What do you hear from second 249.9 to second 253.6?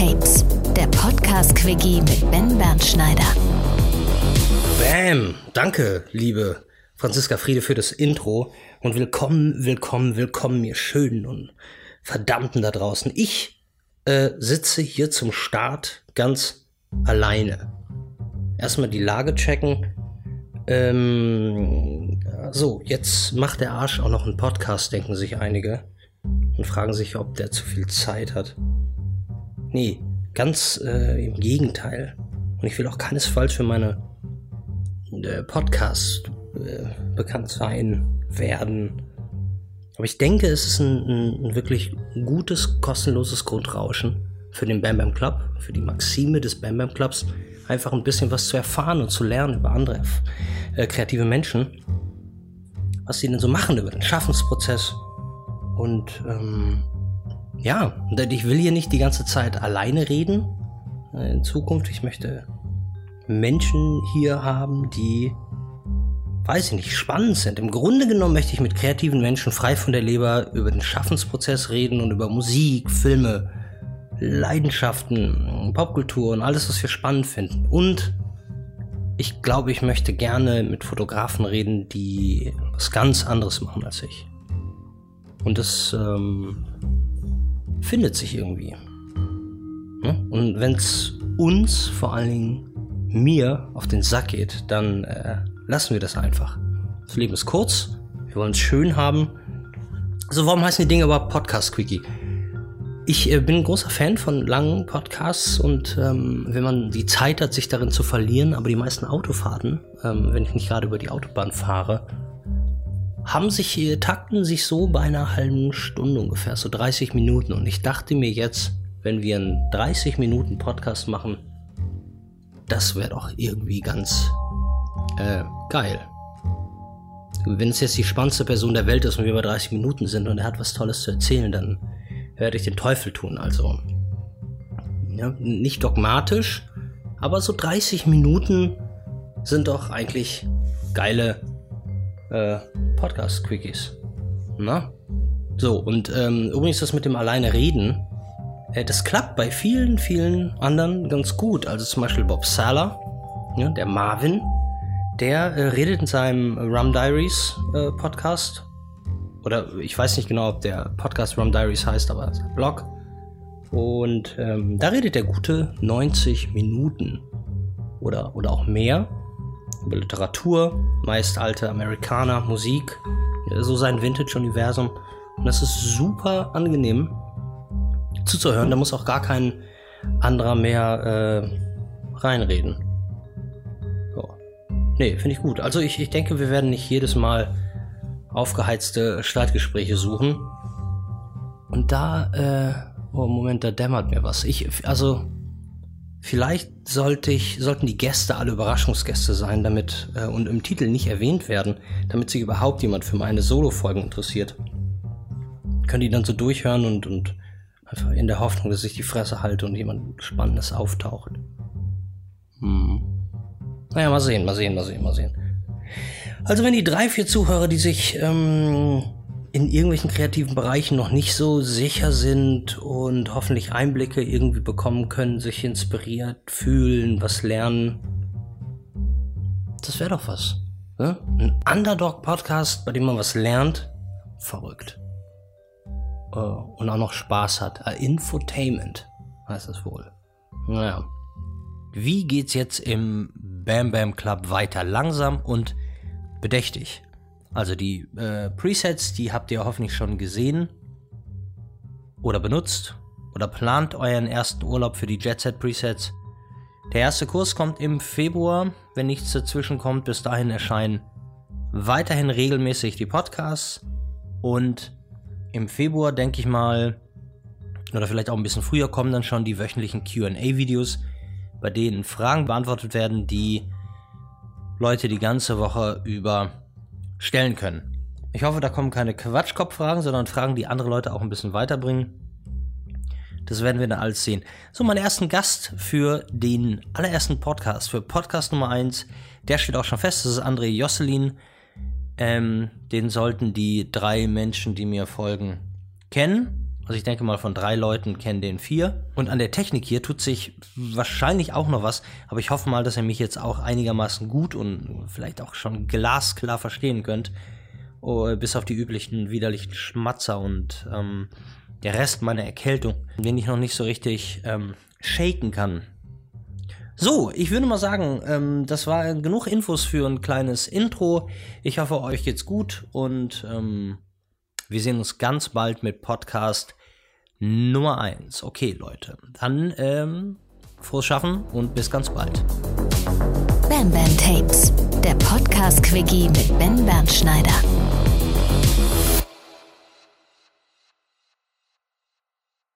schon gesehen oder benutzt oder